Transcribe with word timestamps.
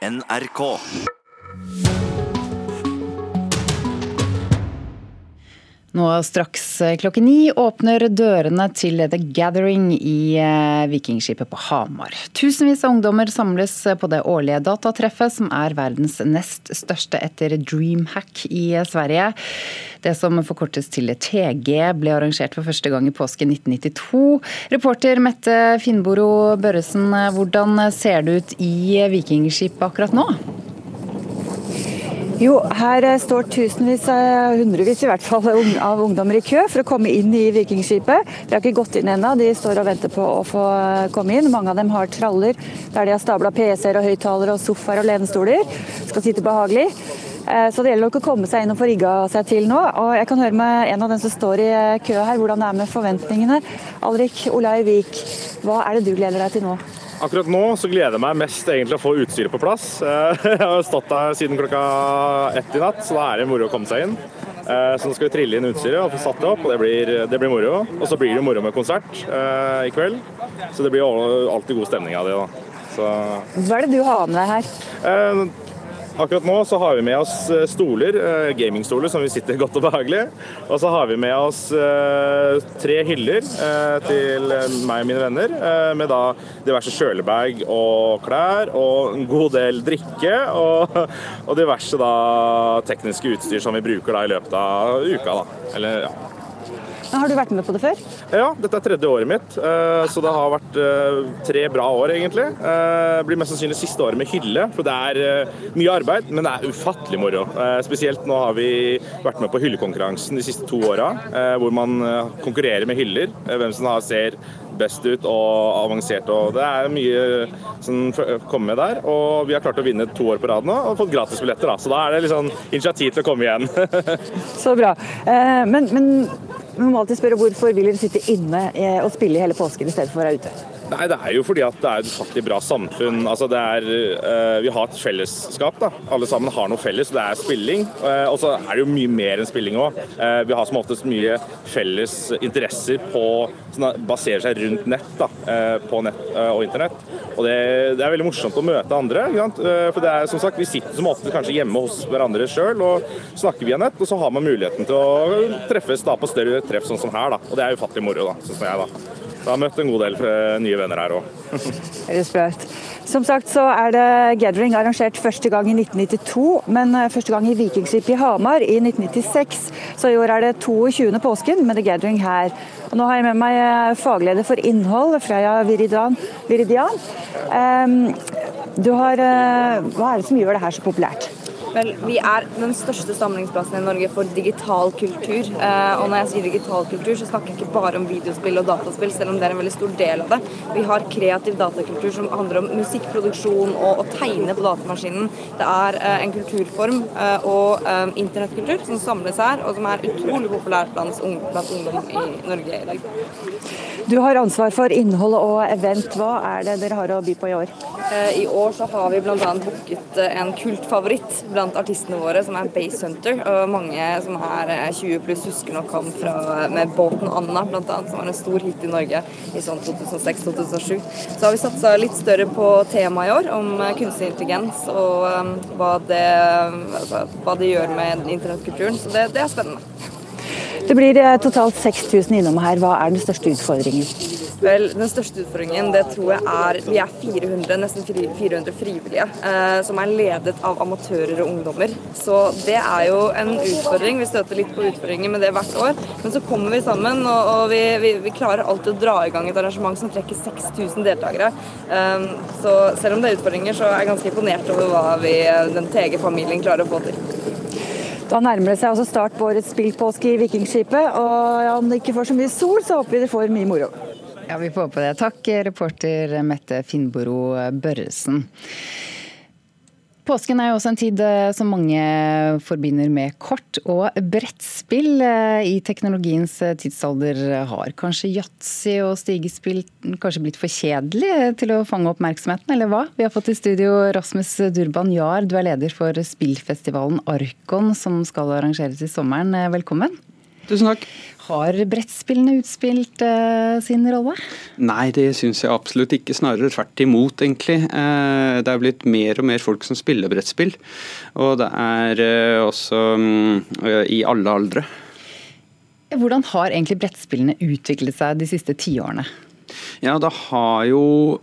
NRK. 0.00 0.80
Nå 5.92 6.06
straks 6.22 6.82
klokken 7.02 7.24
ni 7.26 7.50
åpner 7.50 8.04
dørene 8.14 8.68
til 8.78 9.02
The 9.10 9.18
Gathering 9.34 9.88
i 9.96 10.36
eh, 10.38 10.84
Vikingskipet 10.86 11.50
på 11.50 11.58
Hamar. 11.66 12.14
Tusenvis 12.38 12.84
av 12.86 12.94
ungdommer 12.94 13.32
samles 13.32 13.74
på 13.98 14.10
det 14.12 14.20
årlige 14.22 14.60
datatreffet, 14.68 15.34
som 15.34 15.50
er 15.50 15.74
verdens 15.74 16.20
nest 16.22 16.70
største 16.78 17.18
etter 17.18 17.56
Dreamhack 17.58 18.46
i 18.46 18.68
Sverige. 18.86 19.32
Det 20.06 20.14
som 20.14 20.38
forkortes 20.46 20.86
til 20.94 21.10
TG, 21.10 21.74
ble 21.98 22.14
arrangert 22.14 22.54
for 22.54 22.70
første 22.70 22.94
gang 22.94 23.10
i 23.10 23.16
påsken 23.16 23.50
1992. 23.58 24.24
Reporter 24.70 25.18
Mette 25.18 25.60
Finnboro 25.82 26.54
Børresen, 26.62 27.10
hvordan 27.34 27.82
ser 27.90 28.22
det 28.22 28.38
ut 28.38 28.58
i 28.62 29.02
Vikingskipet 29.10 29.88
akkurat 29.90 30.14
nå? 30.14 30.30
Jo, 32.40 32.54
her 32.72 33.04
eh, 33.04 33.18
står 33.20 33.50
tusenvis, 33.52 34.06
eh, 34.08 34.54
hundrevis 34.56 35.02
i 35.04 35.08
hvert 35.10 35.20
fall, 35.20 35.44
av 35.84 35.98
ungdommer 36.00 36.38
i 36.38 36.40
kø 36.40 36.62
for 36.72 36.80
å 36.80 36.86
komme 36.88 37.10
inn 37.12 37.34
i 37.36 37.50
Vikingskipet. 37.52 38.30
De 38.48 38.54
har 38.56 38.62
ikke 38.62 38.78
gått 38.78 38.96
inn 38.96 39.10
ennå, 39.12 39.34
de 39.36 39.50
står 39.52 39.82
og 39.82 39.84
venter 39.90 40.08
på 40.14 40.24
å 40.24 40.38
få 40.48 40.62
eh, 40.72 41.10
komme 41.12 41.36
inn. 41.36 41.50
Mange 41.52 41.74
av 41.74 41.76
dem 41.76 41.92
har 41.92 42.08
traller 42.08 42.56
der 42.94 43.10
de 43.10 43.12
har 43.12 43.20
stabla 43.20 43.50
PC-er 43.52 43.98
og 44.00 44.08
høyttalere 44.08 44.54
og 44.54 44.62
sofaer 44.62 45.02
og 45.02 45.10
lenestoler. 45.10 45.68
Skal 46.06 46.24
sitte 46.24 46.44
behagelig. 46.46 46.88
Så 47.74 47.82
det 47.82 47.90
gjelder 47.90 48.04
nok 48.04 48.18
å 48.20 48.22
komme 48.22 48.46
seg 48.46 48.62
inn 48.62 48.70
og 48.70 48.78
få 48.78 48.86
rigga 48.86 49.12
seg 49.32 49.48
til 49.48 49.64
nå. 49.66 49.80
Og 50.04 50.12
jeg 50.14 50.28
kan 50.30 50.42
høre 50.44 50.58
med 50.60 50.92
en 50.92 51.04
av 51.04 51.10
dem 51.10 51.20
som 51.20 51.32
står 51.32 51.64
i 51.64 51.70
kø 52.06 52.20
her, 52.20 52.38
hvordan 52.38 52.62
det 52.62 52.68
er 52.68 52.78
med 52.78 52.92
forventningene. 52.92 53.60
Alrik 54.06 54.44
Olai 54.52 54.78
Vik, 54.86 55.12
hva 55.66 55.82
er 55.88 55.98
det 55.98 56.06
du 56.06 56.14
gleder 56.14 56.38
deg 56.44 56.56
til 56.56 56.68
nå? 56.68 56.78
Akkurat 57.20 57.48
nå 57.52 57.62
så 57.76 57.88
gleder 57.90 58.16
jeg 58.16 58.22
meg 58.24 58.38
mest 58.40 58.68
egentlig 58.72 58.96
å 58.96 59.02
få 59.02 59.12
utstyret 59.20 59.52
på 59.52 59.60
plass. 59.60 59.98
Jeg 60.46 60.60
har 60.60 60.84
stått 60.86 61.10
der 61.10 61.34
siden 61.36 61.58
klokka 61.60 61.80
ett 62.56 62.76
i 62.76 62.80
natt, 62.80 63.02
så 63.04 63.18
da 63.18 63.26
er 63.32 63.42
det 63.42 63.50
moro 63.50 63.68
å 63.68 63.72
komme 63.72 63.88
seg 63.88 64.06
inn. 64.06 64.14
Så 64.64 65.08
nå 65.08 65.16
skal 65.16 65.26
vi 65.26 65.32
trille 65.34 65.58
inn 65.58 65.68
utstyret 65.68 65.98
og 66.00 66.12
få 66.14 66.20
satt 66.22 66.40
det 66.40 66.48
opp, 66.48 66.62
og 66.64 66.72
det 66.72 66.78
blir, 66.80 67.12
det 67.28 67.40
blir 67.42 67.50
moro. 67.52 67.80
Og 67.98 68.06
så 68.08 68.16
blir 68.20 68.36
det 68.36 68.44
moro 68.44 68.62
med 68.64 68.74
konsert 68.76 69.24
eh, 69.26 69.88
i 69.88 69.92
kveld. 69.94 70.20
Så 70.76 70.84
det 70.86 70.92
blir 70.94 71.04
alltid 71.04 71.80
god 71.80 71.90
stemning 71.90 72.16
av 72.16 72.28
det. 72.28 72.36
da. 72.38 72.70
Så... 72.94 73.08
Hva 73.66 73.80
er 73.80 73.86
det 73.86 73.98
du 73.98 74.04
har 74.06 74.24
med 74.30 74.38
deg 74.40 74.54
her? 74.54 74.70
Akkurat 76.20 76.44
nå 76.44 76.64
så 76.68 76.76
har 76.78 76.96
vi 76.98 77.02
med 77.02 77.16
oss 77.18 77.50
eh, 77.50 77.62
stoler, 77.64 78.16
eh, 78.20 78.50
gamingstoler 78.56 79.08
som 79.08 79.22
vi 79.24 79.30
sitter 79.32 79.56
godt 79.56 79.78
og 79.78 79.86
behagelig. 79.86 80.26
Og 80.66 80.80
så 80.82 80.90
har 80.92 81.06
vi 81.08 81.16
med 81.16 81.32
oss 81.32 81.60
eh, 81.72 82.58
tre 82.82 82.98
hyller 83.08 83.46
til 84.04 84.52
meg 84.84 85.04
og 85.04 85.08
mine 85.08 85.22
venner, 85.22 85.54
med 85.96 86.10
da 86.10 86.34
diverse 86.66 86.92
kjølebag 86.92 87.62
og 87.64 88.20
klær 88.26 88.72
og 88.76 89.16
en 89.16 89.24
god 89.30 89.56
del 89.56 89.80
drikke 89.86 90.34
og, 90.56 90.98
og 91.46 91.56
diverse 91.58 92.00
da 92.00 92.12
tekniske 92.88 93.36
utstyr 93.36 93.64
som 93.64 93.76
vi 93.78 93.84
bruker 93.84 94.16
da 94.16 94.26
i 94.26 94.34
løpet 94.34 94.60
av 94.60 95.08
uka. 95.08 95.40
da. 95.40 95.64
Eller 95.78 96.06
ja. 96.08 96.39
Har 97.10 97.26
du 97.26 97.34
vært 97.34 97.50
med 97.54 97.66
på 97.66 97.74
det 97.74 97.80
før? 97.82 98.00
Ja, 98.30 98.50
dette 98.54 98.78
er 98.78 98.84
tredje 98.84 99.10
året 99.10 99.28
mitt. 99.28 99.56
Eh, 99.58 100.04
så 100.12 100.22
det 100.22 100.34
har 100.34 100.52
vært 100.54 100.78
eh, 100.78 101.18
tre 101.46 101.64
bra 101.72 101.88
år, 101.98 102.14
egentlig. 102.14 102.46
Det 102.60 102.74
eh, 102.74 103.22
blir 103.26 103.40
mest 103.40 103.54
sannsynlig 103.54 103.78
siste 103.80 104.04
året 104.06 104.20
med 104.20 104.30
hylle, 104.30 104.68
for 104.76 104.86
det 104.86 104.94
er 104.94 105.50
mye 105.74 105.96
arbeid, 105.98 106.30
men 106.30 106.46
det 106.46 106.52
er 106.52 106.70
ufattelig 106.70 107.18
moro. 107.20 107.44
Spesielt 107.84 108.26
nå 108.28 108.38
har 108.44 108.54
vi 108.56 108.70
vært 109.24 109.40
med 109.42 109.50
på 109.52 109.60
hyllekonkurransen 109.62 110.38
de 110.38 110.44
siste 110.46 110.66
to 110.70 110.78
åra, 110.86 111.10
hvor 111.60 111.72
man 111.74 111.98
konkurrerer 112.44 112.86
med 112.88 112.98
hyller. 112.98 113.32
Hvem 113.48 113.72
som 113.74 113.88
ser 114.04 114.36
best 114.80 115.04
ut 115.04 115.26
og 115.28 115.80
avansert. 115.82 116.28
og 116.32 116.54
Det 116.56 116.64
er 116.64 116.92
mye 116.92 117.24
som 117.84 118.12
kommer 118.48 118.70
med 118.70 118.80
der. 118.80 119.02
Og 119.08 119.48
vi 119.48 119.56
har 119.56 119.64
klart 119.64 119.80
å 119.80 119.84
vinne 119.84 120.08
to 120.16 120.30
år 120.32 120.40
på 120.40 120.50
rad 120.50 120.68
nå 120.68 120.76
og 120.92 120.96
fått 121.00 121.12
gratisbilletter. 121.12 121.74
Så 121.80 121.92
da 121.92 122.04
er 122.06 122.16
det 122.16 122.24
liksom 122.26 122.50
initiativ 122.70 123.12
til 123.16 123.24
å 123.24 123.28
komme 123.28 123.46
igjen. 123.46 123.68
Så 124.62 124.76
bra. 124.78 124.94
Men, 125.26 125.90
men 125.92 126.08
man 126.76 126.92
må 126.92 127.00
alltid 127.02 127.20
spørre 127.20 127.38
hvorfor 127.40 127.74
vil 127.76 127.90
dere 127.90 128.00
sitte 128.00 128.22
inne 128.32 128.68
eh, 128.74 129.00
og 129.02 129.10
spille 129.14 129.42
hele 129.42 129.56
påsken 129.58 129.90
i 129.90 129.94
stedet 129.94 130.12
for 130.12 130.22
å 130.22 130.26
være 130.28 130.40
ute? 130.40 130.80
Nei, 130.90 131.06
Det 131.06 131.18
er 131.22 131.34
jo 131.36 131.44
fordi 131.46 131.62
at 131.62 131.76
det 131.78 131.90
er 131.90 132.02
et 132.02 132.10
fattig 132.10 132.42
bra 132.46 132.58
samfunn. 132.62 133.22
Altså 133.30 133.46
er, 133.54 133.86
uh, 134.18 134.58
vi 134.64 134.72
har 134.74 134.88
et 134.88 134.98
fellesskap. 134.98 135.78
da. 135.78 135.90
Alle 136.10 136.26
sammen 136.26 136.50
har 136.52 136.68
noe 136.70 136.80
felles. 136.80 137.12
Det 137.14 137.20
er 137.22 137.38
spilling. 137.38 137.86
Uh, 138.02 138.26
og 138.32 138.38
så 138.42 138.56
er 138.56 138.72
det 138.72 138.82
jo 138.82 138.90
mye 138.90 139.10
mer 139.20 139.42
enn 139.42 139.48
spilling 139.48 139.78
òg. 139.78 139.98
Uh, 140.18 140.42
vi 140.48 140.56
har 140.56 140.66
som 140.66 140.80
oftest 140.80 141.06
mye 141.06 141.38
felles 141.70 142.16
interesser 142.40 142.98
på, 143.12 143.24
som 143.76 143.86
baserer 144.08 144.42
seg 144.42 144.58
rundt 144.64 144.88
nett. 144.90 145.06
da, 145.20 145.28
På 145.86 146.00
nett 146.02 146.18
og 146.34 146.64
internett. 146.64 146.96
Og 147.36 147.44
det, 147.46 147.54
det, 147.98 148.02
er 148.02 148.12
veldig 148.12 148.26
morsomt 148.26 148.58
å 148.58 148.64
møte 148.64 148.96
andre. 148.96 149.28
For 149.94 150.02
det 150.02 150.10
er 150.10 150.26
som 150.30 150.42
sagt, 150.42 150.58
Vi 150.58 150.66
sitter 150.66 150.96
som 150.96 151.06
oftest 151.10 151.32
kanskje 151.34 151.54
hjemme 151.54 151.84
hos 151.84 152.02
hverandre 152.10 152.48
sjøl 152.50 152.82
og 152.82 153.06
snakker 153.38 153.68
via 153.68 153.78
nett. 153.78 153.94
Og 154.00 154.10
så 154.10 154.18
har 154.18 154.34
man 154.34 154.44
muligheten 154.44 154.88
til 154.88 154.98
å 154.98 155.62
treffes 155.70 156.02
da 156.06 156.16
på 156.18 156.28
større 156.30 156.59
treff 156.68 156.86
sånn 156.88 157.00
som 157.00 157.14
her. 157.14 157.36
da. 157.36 157.40
Og 157.48 157.56
det 157.58 157.66
er 157.66 157.78
ufattelig 157.78 158.04
moro, 158.04 158.30
da, 158.32 158.36
syns 158.46 158.62
jeg. 158.66 158.84
da. 158.84 158.86
Jeg 159.40 159.48
har 159.48 159.60
møtt 159.62 159.78
en 159.80 159.90
god 159.94 160.02
del 160.04 160.16
nye 160.60 160.78
venner 160.82 161.00
her 161.00 161.16
òg. 161.16 161.24
Som 163.10 163.24
sagt 163.26 163.48
så 163.50 163.64
er 163.72 163.90
det 163.94 164.08
Gathering 164.38 164.76
arrangert 164.78 165.16
første 165.18 165.50
gang 165.50 165.66
i 165.66 165.74
1992, 165.74 166.44
men 166.70 166.92
eh, 166.94 167.08
første 167.10 167.32
gang 167.34 167.48
i 167.48 167.56
Vikingskipet 167.58 168.12
i 168.14 168.18
Hamar 168.20 168.62
i 168.62 168.76
1996. 168.78 169.64
Så 169.98 170.12
i 170.12 170.18
år 170.20 170.30
er 170.36 170.44
det 170.44 170.52
22. 170.62 171.08
påsken 171.24 171.64
med 171.66 171.80
The 171.80 171.86
Gathering 171.88 172.20
her. 172.22 172.54
Og 172.90 173.00
nå 173.00 173.08
har 173.08 173.18
jeg 173.18 173.26
med 173.26 173.40
meg 173.40 173.58
eh, 173.58 173.96
fagleder 173.98 174.46
for 174.46 174.62
innhold, 174.62 175.18
Freya 175.24 175.56
Viridian. 175.66 176.18
Viridian. 176.46 177.02
Um, 177.50 177.98
har, 179.00 179.18
uh, 179.18 179.90
hva 179.96 180.12
er 180.12 180.20
det 180.20 180.28
som 180.28 180.38
gjør 180.38 180.54
det 180.54 180.62
her 180.62 180.76
så 180.76 180.84
populært? 180.84 181.29
Vel, 181.70 181.92
Vi 182.02 182.16
er 182.18 182.46
den 182.56 182.72
største 182.74 183.14
samlingsplassen 183.14 183.78
i 183.78 183.82
Norge 183.84 184.08
for 184.10 184.28
digital 184.34 184.90
kultur. 184.98 185.50
Eh, 185.54 186.00
og 186.00 186.08
når 186.10 186.16
jeg 186.22 186.30
sier 186.32 186.46
digital 186.48 186.88
kultur, 186.90 187.12
så 187.20 187.28
snakker 187.28 187.52
jeg 187.52 187.60
ikke 187.60 187.74
bare 187.76 188.00
om 188.00 188.08
videospill 188.10 188.58
og 188.58 188.66
dataspill, 188.66 189.12
selv 189.14 189.32
om 189.32 189.38
det 189.38 189.46
er 189.46 189.54
en 189.54 189.60
veldig 189.60 189.74
stor 189.76 189.92
del 190.00 190.24
av 190.24 190.34
det. 190.34 190.40
Vi 190.74 190.82
har 190.90 191.06
kreativ 191.14 191.58
datakultur 191.60 192.10
som 192.16 192.28
handler 192.32 192.62
om 192.62 192.70
musikkproduksjon 192.80 193.76
og 193.76 194.02
å 194.02 194.08
tegne 194.16 194.56
på 194.58 194.66
datamaskinen. 194.66 195.30
Det 195.60 195.68
er 195.68 196.00
eh, 196.00 196.26
en 196.26 196.34
kulturform 196.34 197.00
eh, 197.14 197.48
og 197.50 197.86
internettkultur 198.18 198.82
som 198.88 198.98
samles 199.02 199.38
her, 199.40 199.62
og 199.66 199.78
som 199.78 199.86
er 199.90 200.02
utrolig 200.10 200.50
populært 200.50 200.92
blant 200.96 201.22
ungdom 201.22 202.10
i 202.10 202.26
Norge 202.50 202.82
i 202.82 202.86
dag. 202.90 203.06
Du 204.10 204.18
har 204.18 204.40
ansvar 204.40 204.74
for 204.74 204.90
innhold 204.90 205.38
og 205.38 205.60
event. 205.68 206.10
Hva 206.18 206.40
er 206.56 206.66
det 206.66 206.80
dere 206.82 206.98
har 206.98 207.14
å 207.14 207.22
by 207.22 207.36
på 207.38 207.50
i 207.50 207.58
år? 207.62 207.99
I 208.10 208.46
år 208.46 208.72
så 208.72 208.86
har 208.90 209.10
vi 209.10 209.20
bl.a. 209.20 209.54
booket 209.64 210.16
en 210.18 210.52
kultfavoritt 210.58 211.44
blant 211.52 211.76
artistene 211.78 212.18
våre, 212.18 212.42
som 212.44 212.56
er 212.58 212.70
Base 212.74 213.06
Hunter. 213.06 213.38
Og 213.46 213.70
mange 213.70 214.06
som 214.24 214.38
er 214.40 214.72
20 214.96 215.14
eh, 215.14 215.20
pluss 215.22 215.44
husker 215.46 215.76
nok 215.76 215.92
ham 215.94 216.08
fra, 216.16 216.34
med 216.72 216.90
båten 216.96 217.30
Anna, 217.30 217.62
bl.a., 217.68 218.00
som 218.08 218.18
var 218.18 218.26
en 218.26 218.36
stor 218.36 218.66
hit 218.66 218.82
i 218.82 218.90
Norge 218.90 219.22
i 219.54 219.62
sånn 219.62 219.78
2006-2007. 219.86 220.98
Så 221.36 221.38
har 221.44 221.54
vi 221.54 221.62
satsa 221.62 221.94
litt 222.02 222.18
større 222.18 222.48
på 222.50 222.72
temaet 222.90 223.30
i 223.30 223.34
år, 223.36 223.52
om 223.60 223.72
eh, 223.78 223.94
kunstig 224.00 224.32
intelligens 224.32 224.82
og 224.90 225.70
hva, 225.78 225.94
det, 226.10 226.26
altså, 227.04 227.24
hva, 227.44 227.56
det, 227.60 227.70
gjør 227.70 227.94
med 227.94 228.26
internettkulturen. 228.26 228.98
Så 228.98 229.14
det, 229.14 229.28
det 229.36 229.44
er 229.46 229.54
spennende. 229.54 229.86
Det 230.88 230.98
blir 230.98 231.22
totalt 231.38 231.78
6000 231.78 232.40
innom 232.40 232.58
her. 232.58 232.80
Hva 232.82 232.96
er 233.04 233.14
den 233.14 233.22
største 233.22 233.54
utfordringen? 233.54 234.39
Vel, 234.60 234.90
Den 234.92 235.08
største 235.08 235.40
utfordringen 235.40 235.88
det 235.94 236.02
tror 236.12 236.34
jeg 236.34 236.44
er 236.44 236.78
Vi 236.84 236.98
er 237.00 237.12
400, 237.22 237.78
nesten 237.80 238.04
400 238.04 238.74
frivillige 238.76 239.24
eh, 239.24 239.78
som 239.86 240.00
er 240.02 240.12
ledet 240.12 240.56
av 240.66 240.80
amatører 240.84 241.38
og 241.40 241.48
ungdommer. 241.48 241.94
Så 242.16 242.36
det 242.66 242.76
er 242.76 243.06
jo 243.08 243.22
en 243.32 243.54
utfordring. 243.56 244.20
Vi 244.20 244.28
støter 244.28 244.60
litt 244.60 244.74
på 244.76 244.84
utfordringer 244.90 245.32
med 245.32 245.44
det 245.44 245.52
hvert 245.56 245.72
år. 245.80 245.96
Men 246.22 246.34
så 246.34 246.42
kommer 246.44 246.74
vi 246.74 246.82
sammen, 246.84 247.24
og, 247.24 247.50
og 247.54 247.64
vi, 247.72 247.80
vi, 248.02 248.12
vi, 248.26 248.34
klarer 248.36 248.66
alltid 248.68 248.92
å 248.92 249.00
dra 249.00 249.16
i 249.24 249.32
gang 249.32 249.48
et 249.48 249.60
arrangement 249.60 249.98
som 249.98 250.12
trekker 250.12 250.38
6000 250.44 251.08
deltakere. 251.08 251.50
Eh, 251.88 252.28
så 252.60 252.76
selv 253.00 253.16
om 253.16 253.24
det 253.24 253.32
er 253.32 253.40
utfordringer, 253.40 253.76
så 253.76 253.88
er 253.88 254.02
jeg 254.02 254.12
ganske 254.12 254.32
imponert 254.34 254.72
over 254.76 254.92
hva 254.92 255.04
vi, 255.24 255.34
den 255.72 255.88
TG-familien 255.94 256.64
klarer 256.64 256.84
å 256.84 256.92
få 256.92 257.00
til. 257.08 257.16
Da 258.30 258.38
nærmer 258.38 258.74
det 258.74 258.78
seg 258.78 258.92
altså 258.92 259.08
start 259.08 259.34
på 259.38 259.48
årets 259.48 259.72
spillpåske 259.72 260.34
i 260.34 260.38
Vikingskipet. 260.44 261.16
Og 261.18 261.80
om 261.80 261.90
det 261.90 262.02
ikke 262.02 262.14
får 262.20 262.30
så 262.30 262.38
mye 262.38 262.52
sol, 262.52 262.78
så 262.84 263.00
håper 263.00 263.16
vi 263.16 263.24
det 263.24 263.32
får 263.32 263.50
mye 263.56 263.72
moro. 263.72 263.90
Ja, 264.50 264.56
vi 264.58 264.70
får 264.74 264.88
håpe 264.88 265.02
det. 265.04 265.14
Takk, 265.14 265.48
reporter 265.70 266.32
Mette 266.42 266.82
Finnboro 266.82 267.54
Børresen. 267.70 268.42
Påsken 270.26 270.60
er 270.62 270.68
jo 270.70 270.76
også 270.76 270.90
en 270.90 270.98
tid 270.98 271.20
eh, 271.24 271.50
som 271.56 271.70
mange 271.72 272.00
forbinder 272.66 273.08
med 273.10 273.36
kort 273.42 273.80
og 273.82 274.14
brettspill. 274.30 275.22
Eh, 275.22 275.68
I 275.70 275.76
teknologiens 275.86 276.52
eh, 276.66 276.74
tidsalder 276.78 277.40
har 277.70 277.94
kanskje 277.98 278.30
yatzy 278.34 278.96
og 279.06 279.16
stigespill 279.18 279.84
kanskje 280.22 280.42
blitt 280.44 280.58
for 280.60 280.70
kjedelig 280.70 281.56
til 281.62 281.74
å 281.74 281.84
fange 281.88 282.10
oppmerksomheten, 282.10 282.74
eller 282.74 282.90
hva? 282.90 283.04
Vi 283.18 283.26
har 283.26 283.34
fått 283.34 283.50
i 283.50 283.58
studio 283.58 283.94
Rasmus 284.14 284.52
Durban 284.74 285.14
Jahr, 285.14 285.46
du 285.46 285.56
er 285.58 285.70
leder 285.72 285.94
for 285.94 286.14
spillfestivalen 286.14 287.22
Arkon 287.30 287.94
som 287.98 288.20
skal 288.26 288.54
arrangeres 288.58 289.02
i 289.06 289.10
sommeren. 289.10 289.54
Velkommen. 289.74 290.18
Tusen 290.70 290.86
takk. 290.86 291.02
Har 291.48 291.74
brettspillene 291.90 292.60
utspilt 292.60 293.24
uh, 293.26 293.80
sin 293.82 294.04
rolle? 294.06 294.36
Nei, 294.78 295.08
det 295.16 295.32
syns 295.34 295.64
jeg 295.64 295.72
absolutt 295.74 296.14
ikke. 296.14 296.36
Snarere 296.36 296.70
tvert 296.70 297.02
imot, 297.02 297.42
egentlig. 297.42 297.80
Uh, 297.90 298.62
det 298.62 298.70
er 298.70 298.82
blitt 298.82 299.02
mer 299.02 299.40
og 299.42 299.48
mer 299.50 299.62
folk 299.64 299.82
som 299.86 299.98
spiller 299.98 300.30
brettspill. 300.30 300.76
Og 301.42 301.56
det 301.58 301.66
er 301.74 302.22
uh, 302.22 302.68
også 302.68 303.02
um, 303.18 303.64
i 304.06 304.22
alle 304.22 304.54
aldre. 304.60 304.86
Hvordan 306.14 306.46
har 306.52 306.70
egentlig 306.70 307.00
brettspillene 307.02 307.58
utviklet 307.58 308.14
seg 308.14 308.38
de 308.38 308.50
siste 308.50 308.78
tiårene? 308.78 309.26
Ja, 310.00 310.16
det 310.20 310.30
har 310.48 310.84
jo 310.88 311.02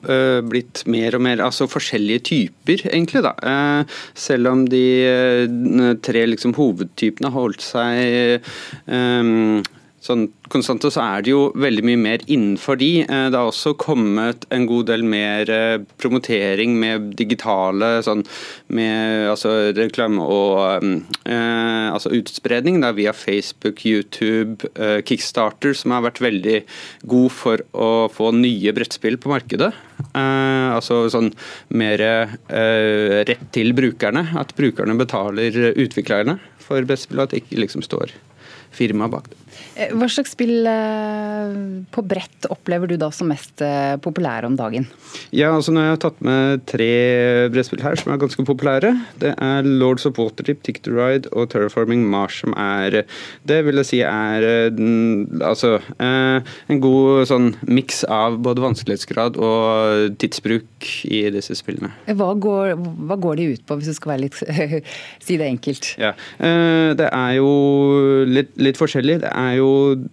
uh, 0.09 0.42
blitt 0.50 0.81
mer 0.89 1.18
og 1.18 1.21
mer 1.27 1.42
altså 1.45 1.68
forskjellige 1.69 2.24
typer, 2.31 2.88
egentlig. 2.89 3.21
da. 3.25 3.36
Uh, 3.38 3.98
selv 4.18 4.50
om 4.50 4.65
de 4.69 4.86
uh, 5.06 5.92
tre 6.01 6.25
liksom, 6.25 6.56
hovedtypene 6.57 7.30
har 7.30 7.38
holdt 7.38 7.65
seg 7.65 8.48
um, 8.89 9.62
sånn 10.07 10.27
konstant, 10.51 10.86
så 10.94 11.04
er 11.04 11.25
det 11.25 11.33
jo 11.33 11.42
veldig 11.59 11.83
mye 11.88 12.00
mer 12.00 12.24
innenfor 12.25 12.80
de. 12.80 12.92
Eh, 13.04 13.27
det 13.31 13.38
har 13.38 13.50
også 13.50 13.75
kommet 13.80 14.48
en 14.54 14.68
god 14.69 14.89
del 14.92 15.04
mer 15.07 15.50
eh, 15.51 15.80
promotering 16.00 16.77
med 16.80 17.12
digitale 17.19 17.98
sånn, 18.06 18.24
med 18.74 19.27
altså, 19.31 19.54
reklame 19.77 20.24
og 20.24 20.88
eh, 21.27 21.88
altså 21.92 22.13
utspredning 22.15 22.80
da, 22.83 22.94
via 22.98 23.13
Facebook, 23.15 23.83
YouTube, 23.88 24.69
eh, 24.75 25.00
Kickstarter, 25.07 25.75
som 25.77 25.95
har 25.95 26.06
vært 26.07 26.24
veldig 26.24 26.62
god 27.10 27.36
for 27.36 27.65
å 27.74 27.92
få 28.13 28.31
nye 28.36 28.74
brettspill 28.75 29.19
på 29.21 29.33
markedet. 29.33 29.74
Eh, 30.13 30.69
altså 30.75 31.06
sånn 31.12 31.31
mer 31.74 32.03
eh, 32.03 33.24
rett 33.27 33.50
til 33.56 33.74
brukerne. 33.77 34.27
At 34.38 34.56
brukerne 34.57 34.98
betaler 35.00 35.75
utviklerne 35.75 36.39
for 36.62 36.83
brettspill, 36.88 37.21
og 37.21 37.27
at 37.27 37.36
det 37.36 37.45
ikke 37.45 37.63
liksom 37.63 37.86
står 37.86 38.15
firma 38.75 39.09
bak 39.11 39.29
det. 39.31 39.37
Eh, 39.77 39.93
hva 39.97 40.07
slags 40.09 40.33
spill 40.33 40.67
eh, 40.69 41.57
på 41.93 42.03
brett 42.05 42.47
opplever 42.53 42.89
du 42.89 42.95
da 42.99 43.09
som 43.13 43.29
mest 43.31 43.61
eh, 43.65 43.95
populære 44.01 44.49
om 44.49 44.57
dagen? 44.57 44.87
Ja, 45.35 45.51
altså 45.53 45.73
Nå 45.73 45.83
har 45.83 45.93
jeg 45.93 46.01
tatt 46.05 46.21
med 46.25 46.63
tre 46.69 46.89
brettspill 47.53 47.83
her 47.85 47.97
som 47.99 48.13
er 48.13 48.21
ganske 48.21 48.45
populære. 48.47 48.93
Det 49.21 49.33
er 49.33 49.67
Lords 49.67 50.07
of 50.09 50.17
Waterdeep, 50.19 50.63
Tick 50.65 50.81
to 50.85 50.93
Ride 50.95 51.29
og 51.33 51.51
Terraforming 51.53 52.05
Mars 52.09 52.41
som 52.43 52.55
er 52.57 53.03
Det 53.47 53.59
vil 53.65 53.79
jeg 53.81 53.89
si 53.89 54.01
er 54.05 54.45
altså 55.45 55.77
en 55.97 56.81
god 56.83 57.27
sånn 57.29 57.49
miks 57.65 58.03
av 58.11 58.37
både 58.45 58.63
vanskelighetsgrad 58.63 59.39
og 59.41 60.17
tidsbruk 60.21 60.76
i 61.07 61.24
disse 61.33 61.56
spillene. 61.57 61.91
Hva 62.06 62.31
går, 62.38 62.75
hva 62.77 63.18
går 63.21 63.39
de 63.39 63.50
ut 63.56 63.65
på, 63.68 63.77
hvis 63.79 63.91
du 63.91 63.97
skal 63.97 64.13
være 64.15 64.25
litt 64.27 64.38
si 65.25 65.39
det 65.39 65.47
enkelt? 65.47 65.94
Ja, 66.01 66.13
Det 66.38 67.09
er 67.09 67.33
jo 67.39 67.51
litt, 68.27 68.53
litt 68.62 68.79
forskjellig. 68.79 69.21
Det 69.25 69.31
er 69.33 69.57
jo 69.59 69.71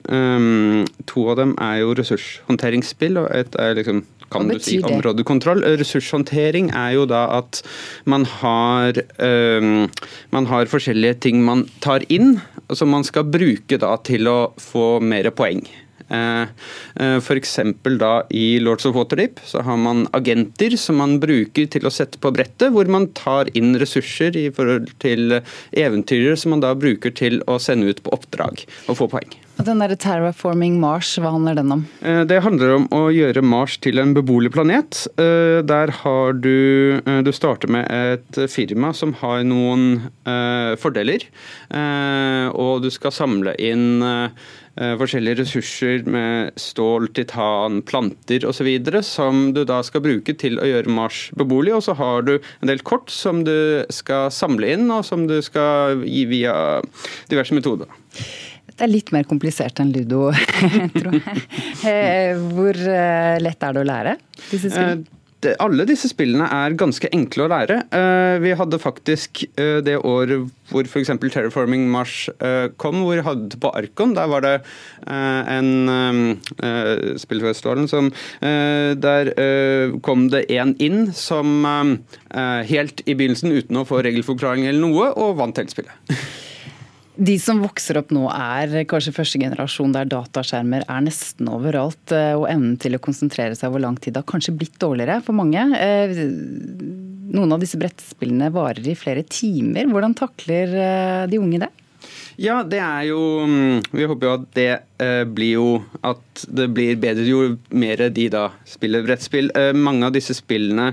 um, 0.09 0.85
To 1.11 1.29
av 1.33 1.39
dem 1.41 1.55
er 1.63 1.83
jo 1.83 1.95
ressurshåndteringsspill, 1.99 3.21
og 3.21 3.31
et 3.35 3.57
er 3.61 3.77
liksom 3.79 4.05
kan 4.33 4.49
du 4.49 4.59
si 4.63 4.81
områdekontroll. 4.83 5.63
Ressurshåndtering 5.79 6.73
er 6.75 6.97
jo 6.97 7.07
da 7.11 7.27
at 7.39 7.61
man 8.11 8.27
har, 8.41 8.99
um, 9.21 9.87
man 10.35 10.51
har 10.51 10.71
forskjellige 10.71 11.21
ting 11.29 11.45
man 11.45 11.67
tar 11.85 12.07
inn, 12.13 12.39
som 12.73 12.91
man 12.95 13.07
skal 13.07 13.29
bruke 13.29 13.79
da 13.81 13.95
til 14.07 14.31
å 14.31 14.39
få 14.61 14.99
mer 15.05 15.31
poeng. 15.37 15.63
Eh, 16.15 16.49
eh, 17.03 17.17
F.eks. 17.19 17.59
da 18.01 18.13
i 18.31 18.47
Lords 18.63 18.87
of 18.89 18.97
Waterdeep 18.99 19.43
så 19.45 19.63
har 19.67 19.81
man 19.81 20.07
agenter 20.17 20.77
som 20.81 21.01
man 21.03 21.19
bruker 21.23 21.69
til 21.71 21.87
å 21.87 21.95
sette 21.95 22.21
på 22.23 22.33
brettet, 22.35 22.71
hvor 22.75 22.91
man 22.91 23.11
tar 23.17 23.51
inn 23.59 23.75
ressurser 23.81 24.37
i 24.39 24.49
forhold 24.55 24.93
til 25.05 25.41
eventyrere 25.73 26.39
som 26.41 26.55
man 26.57 26.65
da 26.65 26.75
bruker 26.79 27.15
til 27.15 27.43
å 27.51 27.59
sende 27.63 27.91
ut 27.91 28.05
på 28.05 28.15
oppdrag 28.15 28.67
og 28.89 29.01
få 29.01 29.11
poeng. 29.17 29.44
Og 29.55 29.67
den 29.69 29.83
der 29.83 29.95
Terraforming 29.95 30.81
Mars, 30.83 31.13
hva 31.23 31.31
handler 31.35 31.59
den 31.61 31.71
om? 31.75 31.85
Eh, 32.03 32.23
det 32.29 32.41
handler 32.43 32.75
om 32.75 32.89
å 32.95 33.05
gjøre 33.15 33.45
Mars 33.47 33.79
til 33.85 34.03
en 34.03 34.15
beboelig 34.17 34.51
planet. 34.55 35.05
Der 35.15 35.91
har 36.03 36.33
du 36.35 37.01
Du 37.25 37.31
starter 37.33 37.71
med 37.71 37.87
et 37.91 38.51
firma 38.51 38.93
som 38.95 39.15
har 39.21 39.45
noen 39.47 40.11
fordeler, 40.81 41.25
og 42.55 42.83
du 42.83 42.91
skal 42.91 43.15
samle 43.15 43.55
inn 43.59 44.03
Eh, 44.75 44.97
forskjellige 44.99 45.39
ressurser 45.39 46.03
med 46.11 46.57
stål, 46.59 47.07
titan, 47.15 47.79
planter 47.87 48.43
osv. 48.49 48.67
som 49.07 49.53
du 49.55 49.63
da 49.65 49.83
skal 49.87 50.03
bruke 50.03 50.35
til 50.35 50.59
å 50.59 50.67
gjøre 50.67 50.91
Mars 50.91 51.31
beboelig. 51.39 51.77
Og 51.77 51.85
så 51.87 51.95
har 51.95 52.23
du 52.23 52.41
en 52.61 52.69
del 52.69 52.83
kort 52.83 53.11
som 53.11 53.45
du 53.45 53.85
skal 53.91 54.33
samle 54.35 54.73
inn, 54.75 54.91
og 54.91 55.05
som 55.05 55.29
du 55.29 55.41
skal 55.43 56.03
gi 56.03 56.25
via 56.27 56.83
diverse 57.31 57.55
metoder. 57.55 57.87
Det 58.75 58.87
er 58.87 58.91
litt 58.91 59.13
mer 59.15 59.27
komplisert 59.29 59.79
enn 59.83 59.93
ludo, 59.95 60.29
tror 60.99 61.19
jeg. 61.19 61.45
Eh, 61.87 62.41
hvor 62.55 62.75
eh, 62.75 63.37
lett 63.43 63.67
er 63.67 63.77
det 63.77 63.85
å 63.85 63.91
lære 63.91 64.17
disse 64.51 64.71
spillene? 64.71 65.05
alle 65.61 65.85
disse 65.89 66.09
spillene 66.11 66.47
er 66.53 66.77
ganske 66.79 67.09
enkle 67.15 67.45
å 67.45 67.51
lære. 67.53 67.79
Eh, 67.95 68.37
vi 68.45 68.55
hadde 68.57 68.81
faktisk 68.81 69.45
eh, 69.61 69.81
det 69.85 69.97
året 70.01 70.49
hvor 70.71 70.89
f.eks. 70.89 71.11
Terraforming 71.21 71.87
Mars 71.93 72.29
eh, 72.39 72.71
kom, 72.81 73.03
hvor 73.05 73.19
vi 73.19 73.27
hadde 73.27 73.61
på 73.61 73.73
Arkon. 73.77 74.15
Der 74.17 74.31
var 74.31 74.45
det 74.45 74.55
en 75.05 76.39
spillfestivalen 77.21 77.89
som 77.91 78.11
Der 78.41 79.31
kom 80.05 80.29
det 80.33 80.47
en 80.57 80.73
inn 80.83 81.13
som 81.13 81.67
helt 82.71 83.03
i 83.05 83.15
begynnelsen, 83.15 83.53
uten 83.53 83.81
å 83.81 83.85
få 83.89 84.01
regelforklaring 84.07 84.67
eller 84.67 84.81
noe, 84.81 85.11
og 85.13 85.37
vant 85.41 85.61
hele 85.61 85.73
spillet. 85.73 86.15
De 87.15 87.37
som 87.39 87.61
vokser 87.63 87.99
opp 88.01 88.11
nå 88.15 88.25
er 88.33 88.73
kanskje 88.91 89.15
første 89.15 89.39
generasjon 89.39 89.93
der 89.95 90.09
dataskjermer 90.11 90.83
er 90.91 91.05
nesten 91.07 91.47
overalt. 91.53 92.11
Eh, 92.11 92.33
og 92.35 92.49
evnen 92.51 92.75
til 92.83 92.97
å 92.97 93.03
konsentrere 93.03 93.55
seg 93.55 93.71
over 93.71 93.85
lang 93.85 93.99
tid 94.03 94.19
har 94.19 94.27
kanskje 94.27 94.57
blitt 94.59 94.81
dårligere 94.83 95.21
for 95.23 95.39
mange. 95.39 95.63
Eh, 95.79 96.11
noen 97.35 97.55
av 97.55 97.63
disse 97.63 97.79
brettspillene 97.79 98.51
varer 98.55 98.91
i 98.91 98.99
flere 98.99 99.23
timer. 99.31 99.87
Hvordan 99.93 100.17
takler 100.19 100.75
eh, 100.75 101.25
de 101.31 101.39
unge 101.39 101.63
det? 101.63 101.71
Ja, 102.43 102.57
det 102.67 102.81
er 102.83 103.05
jo 103.07 103.21
mm, 103.47 103.95
Vi 103.95 104.07
håper 104.11 104.27
jo 104.27 104.33
at 104.35 104.49
det 104.59 104.73
blir 105.39 105.53
jo 105.55 105.69
at 106.05 106.43
det 106.51 106.67
blir 106.75 106.99
bedre 106.99 107.25
jo 107.29 107.45
mer 107.71 108.03
de 108.11 108.25
da 108.33 108.49
spiller 108.67 109.07
brettspill. 109.07 109.53
mange 109.79 110.11
av 110.11 110.17
disse 110.17 110.35
spillene 110.35 110.91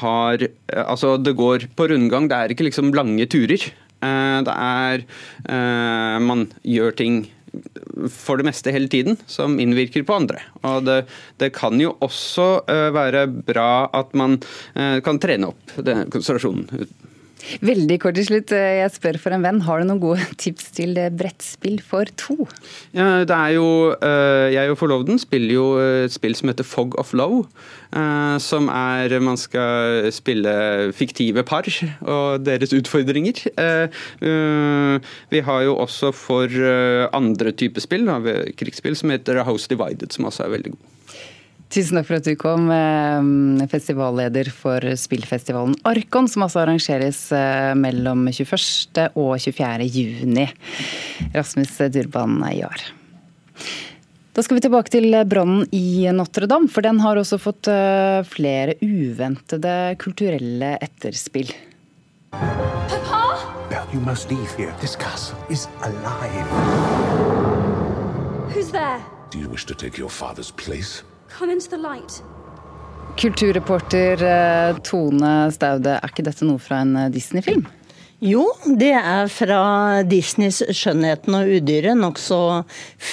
har 0.00 0.42
Altså, 0.66 1.14
det 1.16 1.36
går 1.38 1.68
på 1.78 1.86
rundgang. 1.94 2.26
Det 2.26 2.36
er 2.36 2.56
ikke 2.56 2.66
liksom 2.66 2.90
lange 2.98 3.28
turer. 3.30 3.70
Eh, 4.00 4.38
det 4.46 4.54
er 4.54 5.04
eh, 5.04 6.16
Man 6.24 6.48
gjør 6.64 6.96
ting 6.96 7.20
for 8.14 8.38
det 8.38 8.46
meste 8.46 8.70
hele 8.70 8.86
tiden, 8.86 9.16
som 9.26 9.58
innvirker 9.58 10.04
på 10.06 10.14
andre. 10.20 10.38
Og 10.62 10.84
det, 10.86 11.00
det 11.42 11.50
kan 11.56 11.80
jo 11.82 11.96
også 12.04 12.48
eh, 12.70 12.88
være 12.94 13.26
bra 13.26 13.90
at 13.96 14.14
man 14.16 14.38
kan 15.04 15.18
trene 15.18 15.50
opp 15.50 15.74
konsentrasjonen 16.14 16.86
Veldig 17.64 17.96
kort 18.02 18.16
til 18.18 18.26
slutt. 18.28 18.52
Jeg 18.54 18.92
spør 18.94 19.18
for 19.20 19.34
en 19.34 19.44
venn. 19.44 19.60
Har 19.66 19.80
du 19.80 19.88
noen 19.88 20.02
gode 20.02 20.24
tips 20.42 20.70
til 20.76 20.98
brettspill 21.16 21.80
for 21.84 22.10
to? 22.20 22.36
Ja, 22.96 23.24
det 23.28 23.36
er 23.36 23.54
jo 23.56 23.66
eh, 23.96 24.52
Jeg 24.54 24.72
og 24.72 24.78
forloveden 24.80 25.20
spiller 25.20 25.54
jo 25.54 25.66
et 25.80 26.14
spill 26.14 26.36
som 26.38 26.52
heter 26.52 26.66
Fog 26.66 26.96
of 27.00 27.14
Love. 27.16 27.46
Eh, 27.96 28.36
som 28.42 28.70
er 28.72 29.16
Man 29.20 29.40
skal 29.40 30.10
spille 30.14 30.92
fiktive 30.96 31.44
par 31.46 31.66
og 32.00 32.44
deres 32.46 32.72
utfordringer. 32.76 33.42
Eh, 33.60 35.00
vi 35.30 35.42
har 35.44 35.66
jo 35.66 35.76
også 35.76 36.12
for 36.16 36.48
andre 37.12 37.52
typer 37.52 37.80
spill, 37.80 38.08
krigsspill, 38.56 38.96
som 38.96 39.10
heter 39.12 39.42
House 39.44 39.68
Divided, 39.68 40.10
som 40.10 40.24
også 40.24 40.46
er 40.46 40.56
veldig 40.56 40.72
god. 40.72 40.99
Tusen 41.70 42.00
takk 42.00 42.08
for 42.08 42.18
at 42.18 42.26
du 42.26 42.34
kom, 42.34 42.64
eh, 42.74 43.66
festivalleder 43.70 44.48
for 44.50 44.82
spillfestivalen 44.98 45.76
Arkon, 45.86 46.26
som 46.26 46.42
altså 46.42 46.64
arrangeres 46.64 47.28
eh, 47.30 47.74
mellom 47.78 48.24
21. 48.26 49.06
og 49.14 49.36
24. 49.38 49.86
juni. 49.86 50.48
Rasmus 51.30 51.76
Durban 51.94 52.40
Jahr. 52.56 52.82
Da 54.34 54.42
skal 54.42 54.58
vi 54.58 54.64
tilbake 54.64 54.90
til 54.90 55.14
brannen 55.30 55.62
i 55.70 56.08
Notre-Dame, 56.10 56.66
for 56.70 56.82
den 56.82 56.98
har 57.04 57.20
også 57.20 57.38
fått 57.38 57.70
eh, 57.70 58.18
flere 58.26 58.74
uventede 58.82 59.94
kulturelle 60.02 60.72
etterspill. 60.82 61.54
Papa? 62.34 63.22
Belle, 63.70 63.86
you 63.94 64.00
must 64.00 64.30
leave 64.30 64.50
here. 64.58 64.74
This 64.80 64.96
castle 64.96 65.38
is 65.48 65.68
alive. 65.86 66.50
Who's 68.50 68.72
there? 68.72 68.98
Do 69.30 69.38
you 69.38 69.48
wish 69.48 69.66
to 69.66 69.74
take 69.76 69.96
your 69.96 70.10
father's 70.10 70.50
place? 70.50 71.04
Kulturreporter 73.20 74.22
eh, 74.22 74.78
Tone 74.86 75.50
Staude, 75.52 75.98
er 75.98 76.12
ikke 76.12 76.24
dette 76.24 76.46
noe 76.48 76.60
fra 76.62 76.80
en 76.84 76.96
eh, 76.96 77.10
Disney-film? 77.12 77.66
Jo, 78.20 78.44
det 78.76 78.92
er 78.96 79.30
fra 79.32 79.60
Disneys 80.04 80.60
'Skjønnheten 80.68 81.36
og 81.38 81.52
udyret'. 81.56 81.96
Nokså 82.00 82.40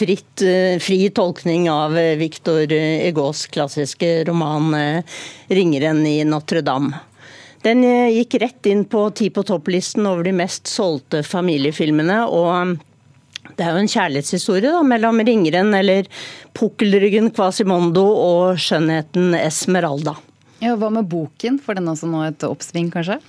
eh, 0.04 0.80
fri 0.84 1.00
tolkning 1.16 1.70
av 1.72 1.96
Victor 2.20 2.72
Egaas 2.72 3.46
klassiske 3.52 4.12
roman 4.28 4.74
'Ringeren 5.50 6.04
i 6.08 6.18
Notre-Dame'. 6.28 7.04
Den 7.66 7.82
gikk 7.84 8.38
rett 8.40 8.68
inn 8.70 8.86
på 8.86 9.08
ti 9.18 9.32
på 9.34 9.42
topp-listen 9.44 10.06
over 10.08 10.28
de 10.28 10.36
mest 10.36 10.70
solgte 10.70 11.24
familiefilmene, 11.26 12.22
og 12.30 12.78
Det 13.58 13.66
er 13.66 13.74
jo 13.74 13.82
en 13.82 13.90
kjærlighetshistorie 13.90 14.70
da, 14.70 14.84
mellom 14.86 15.22
ringeren 15.26 15.74
eller 15.74 16.06
pukkelryggen 16.58 17.32
Quasimondo 17.34 18.06
og 18.06 18.62
skjønnheten 18.62 19.34
Esmeralda. 19.40 20.14
Ja, 20.62 20.76
Hva 20.78 20.90
med 20.94 21.10
boken? 21.10 21.58
Får 21.62 21.80
den 21.80 21.90
også 21.90 22.10
nå 22.10 22.24
et 22.28 22.46
oppsving, 22.46 22.92
kanskje? 22.94 23.20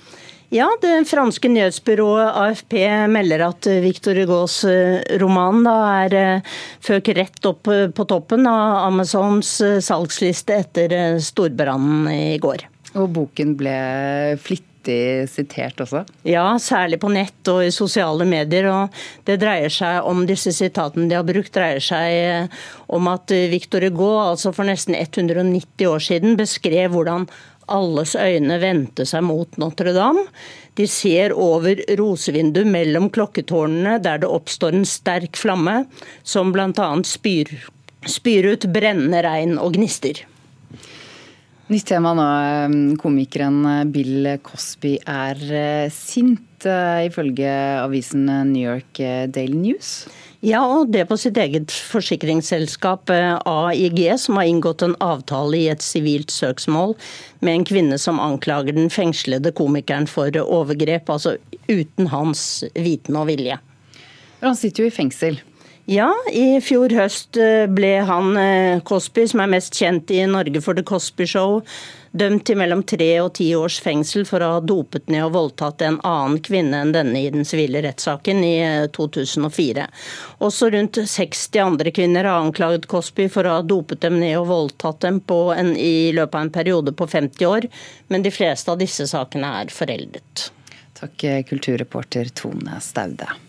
Ja, 0.53 0.65
det 0.81 1.03
franske 1.05 1.49
nyhetsbyrået 1.51 2.37
AFP 2.41 2.73
melder 3.13 3.43
at 3.51 3.67
Victor 3.83 4.17
Hugos 4.17 4.63
eh, 4.65 4.97
roman 5.21 5.61
da 5.65 5.75
er 6.05 6.15
eh, 6.17 6.55
føk 6.81 7.11
rett 7.19 7.45
opp 7.45 7.69
eh, 7.69 7.85
på 7.93 8.05
toppen 8.09 8.49
av 8.49 8.87
Amazons 8.87 9.51
salgsliste 9.85 10.57
etter 10.57 10.95
storbrannen 11.21 12.09
i 12.09 12.39
går. 12.41 12.65
Og 12.97 13.13
boken 13.13 13.53
ble 13.59 13.77
flittig 14.41 14.68
sitert 15.29 15.81
også? 15.83 16.03
Ja, 16.27 16.45
særlig 16.61 16.99
på 17.01 17.11
nett 17.13 17.51
og 17.51 17.61
i 17.65 17.73
sosiale 17.73 18.27
medier. 18.29 18.69
og 18.71 18.95
Det 19.27 19.39
dreier 19.41 19.73
seg 19.73 20.07
om 20.07 20.25
disse 20.29 20.53
sitatene 20.55 21.09
de 21.09 21.17
har 21.17 21.27
brukt, 21.27 21.53
dreier 21.55 21.83
seg 21.83 22.49
om 22.87 23.07
at 23.11 23.31
Victor 23.51 23.85
Hugo 23.87 24.15
altså 24.23 24.53
for 24.55 24.69
nesten 24.69 24.97
190 24.97 25.87
år 25.89 26.03
siden 26.03 26.37
beskrev 26.39 26.93
hvordan 26.95 27.29
alles 27.69 28.15
øyne 28.17 28.57
vendte 28.61 29.05
seg 29.07 29.23
mot 29.25 29.59
Notre-Dame. 29.61 30.25
De 30.79 30.87
ser 30.89 31.33
over 31.35 31.81
rosevinduet 31.99 32.69
mellom 32.69 33.09
klokketårnene 33.13 33.97
der 34.03 34.21
det 34.23 34.31
oppstår 34.31 34.77
en 34.77 34.87
sterk 34.87 35.37
flamme, 35.39 35.83
som 36.23 36.53
bl.a. 36.55 36.89
Spyr, 37.05 37.51
spyr 38.07 38.53
ut 38.53 38.69
brennende 38.73 39.23
regn 39.25 39.57
og 39.61 39.75
gnister. 39.77 40.23
Nytt 41.69 41.85
tema 41.85 42.15
nå. 42.17 42.23
Komikeren 42.97 43.61
Bill 43.93 44.25
Cosby 44.41 44.95
er 45.05 45.37
eh, 45.53 45.91
sint, 45.93 46.65
eh, 46.65 47.03
ifølge 47.05 47.51
avisen 47.83 48.25
New 48.25 48.63
York 48.63 48.97
eh, 49.05 49.27
Daily 49.29 49.59
News. 49.67 49.91
Ja, 50.41 50.63
og 50.65 50.89
det 50.89 51.03
på 51.09 51.17
sitt 51.19 51.37
eget 51.37 51.69
forsikringsselskap 51.69 53.11
eh, 53.13 53.35
AIG, 53.45 54.01
som 54.17 54.39
har 54.39 54.49
inngått 54.49 54.81
en 54.87 54.95
avtale 54.97 55.59
i 55.59 55.67
et 55.69 55.85
sivilt 55.85 56.33
søksmål 56.33 56.95
med 57.45 57.53
en 57.53 57.67
kvinne 57.69 58.01
som 58.01 58.17
anklager 58.23 58.73
den 58.73 58.89
fengslede 58.89 59.53
komikeren 59.53 60.09
for 60.09 60.33
overgrep, 60.41 61.05
altså 61.05 61.35
uten 61.69 62.09
hans 62.09 62.63
viten 62.73 63.19
og 63.19 63.29
vilje. 63.29 63.59
Han 64.41 64.57
sitter 64.57 64.87
jo 64.87 64.89
i 64.89 64.95
fengsel. 64.95 65.41
Ja, 65.89 66.11
i 66.29 66.59
fjor 66.61 66.93
høst 66.93 67.37
eh, 67.41 67.63
ble 67.65 67.95
han 68.05 68.35
eh, 68.37 68.81
Cosby, 68.85 69.23
som 69.31 69.41
er 69.41 69.49
mest 69.49 69.73
kjent 69.73 70.11
i 70.13 70.19
Norge 70.29 70.61
for 70.61 70.77
The 70.77 70.83
Cosby 70.85 71.25
Show, 71.25 71.63
dømt 72.13 72.43
til 72.45 72.59
mellom 72.61 72.83
tre 72.85 73.07
og 73.23 73.31
ti 73.39 73.47
års 73.57 73.79
fengsel 73.81 74.27
for 74.29 74.45
å 74.45 74.51
ha 74.51 74.59
dopet 74.61 75.09
ned 75.09 75.25
og 75.25 75.33
voldtatt 75.33 75.81
en 75.87 75.97
annen 76.05 76.37
kvinne 76.45 76.83
enn 76.83 76.93
denne 76.93 77.23
i 77.23 77.33
den 77.33 77.41
sivile 77.41 77.81
rettssaken 77.87 78.45
i 78.45 78.53
2004. 78.93 79.87
Eh, 79.87 80.13
Også 80.45 80.69
rundt 80.77 81.01
60 81.01 81.63
andre 81.65 81.95
kvinner 81.97 82.29
har 82.29 82.43
anklaget 82.43 82.85
Cosby 82.93 83.25
for 83.25 83.49
å 83.49 83.57
ha 83.57 83.65
dopet 83.65 84.05
dem 84.05 84.21
ned 84.21 84.37
og 84.43 84.47
voldtatt 84.53 85.01
dem 85.09 85.23
en, 85.57 85.73
i 85.73 86.13
løpet 86.13 86.37
av 86.37 86.45
en 86.45 86.55
periode 86.61 86.93
på 86.93 87.09
50 87.17 87.49
år, 87.49 87.71
men 88.13 88.21
de 88.21 88.37
fleste 88.37 88.69
av 88.69 88.77
disse 88.77 89.09
sakene 89.09 89.57
er 89.63 89.73
foreldet. 89.73 90.51
Takk, 91.01 91.31
kulturreporter 91.49 92.29
Tone 92.37 92.77
Staude. 92.77 93.48